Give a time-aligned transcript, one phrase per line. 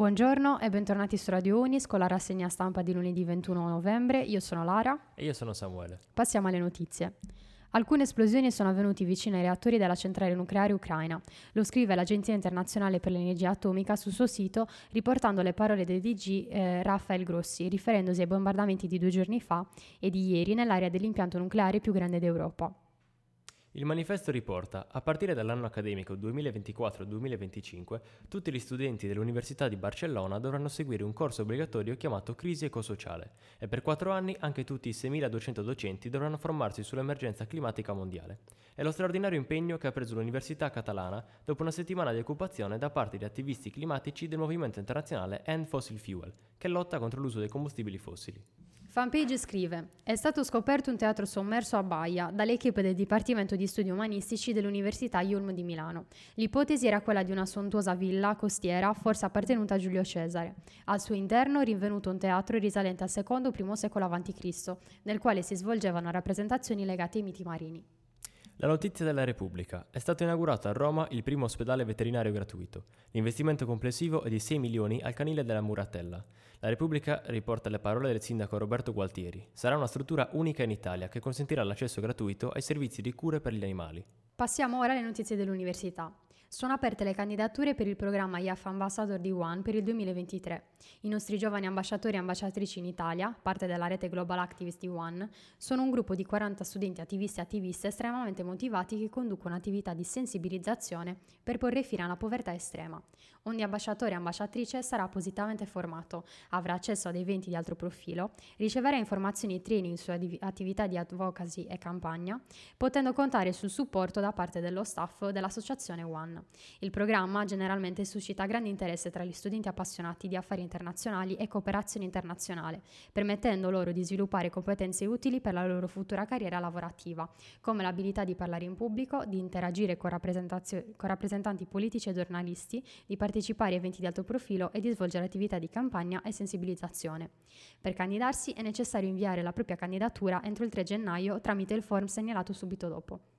[0.00, 4.22] Buongiorno e bentornati su Radio Unis con la rassegna stampa di lunedì 21 novembre.
[4.22, 4.98] Io sono Lara.
[5.14, 5.98] E io sono Samuele.
[6.14, 7.16] Passiamo alle notizie.
[7.72, 11.20] Alcune esplosioni sono avvenute vicino ai reattori della centrale nucleare ucraina.
[11.52, 16.46] Lo scrive l'Agenzia internazionale per l'energia atomica sul suo sito, riportando le parole del DG
[16.48, 19.66] eh, Rafael Grossi, riferendosi ai bombardamenti di due giorni fa
[19.98, 22.74] e di ieri nell'area dell'impianto nucleare più grande d'Europa.
[23.74, 30.66] Il manifesto riporta, a partire dall'anno accademico 2024-2025, tutti gli studenti dell'Università di Barcellona dovranno
[30.66, 35.60] seguire un corso obbligatorio chiamato Crisi ecosociale e per quattro anni anche tutti i 6.200
[35.60, 38.40] docenti dovranno formarsi sull'emergenza climatica mondiale.
[38.74, 42.90] È lo straordinario impegno che ha preso l'Università catalana dopo una settimana di occupazione da
[42.90, 47.48] parte di attivisti climatici del movimento internazionale End Fossil Fuel, che lotta contro l'uso dei
[47.48, 48.59] combustibili fossili.
[48.92, 53.88] Fanpage scrive: È stato scoperto un teatro sommerso a Baia dall'equipe del Dipartimento di Studi
[53.88, 56.06] Umanistici dell'Università Iulm di Milano.
[56.34, 60.56] L'ipotesi era quella di una sontuosa villa costiera, forse appartenuta a Giulio Cesare.
[60.86, 66.10] Al suo interno rinvenuto un teatro risalente al secondo-primo secolo a.C., nel quale si svolgevano
[66.10, 67.99] rappresentazioni legate ai miti marini.
[68.62, 69.86] La notizia della Repubblica.
[69.88, 72.84] È stato inaugurato a Roma il primo ospedale veterinario gratuito.
[73.12, 76.22] L'investimento complessivo è di 6 milioni al canile della Muratella.
[76.58, 79.48] La Repubblica riporta le parole del sindaco Roberto Gualtieri.
[79.54, 83.54] Sarà una struttura unica in Italia che consentirà l'accesso gratuito ai servizi di cure per
[83.54, 84.04] gli animali.
[84.34, 86.14] Passiamo ora alle notizie dell'università.
[86.52, 90.64] Sono aperte le candidature per il programma IAF Ambassador di One per il 2023.
[91.02, 95.30] I nostri giovani ambasciatori e ambasciatrici in Italia, parte della rete Global Activist di One,
[95.56, 100.02] sono un gruppo di 40 studenti attivisti e attiviste estremamente motivati che conducono attività di
[100.02, 103.00] sensibilizzazione per porre fine alla povertà estrema.
[103.44, 108.96] Ogni ambasciatore e ambasciatrice sarà appositamente formato, avrà accesso ad eventi di altro profilo, riceverà
[108.96, 112.42] informazioni e training su attività di advocacy e campagna,
[112.76, 116.39] potendo contare sul supporto da parte dello staff dell'associazione One.
[116.80, 122.06] Il programma generalmente suscita grande interesse tra gli studenti appassionati di affari internazionali e cooperazione
[122.06, 127.28] internazionale, permettendo loro di sviluppare competenze utili per la loro futura carriera lavorativa,
[127.60, 133.16] come l'abilità di parlare in pubblico, di interagire con, con rappresentanti politici e giornalisti, di
[133.16, 137.30] partecipare a eventi di alto profilo e di svolgere attività di campagna e sensibilizzazione.
[137.80, 142.06] Per candidarsi è necessario inviare la propria candidatura entro il 3 gennaio tramite il form
[142.06, 143.29] segnalato subito dopo.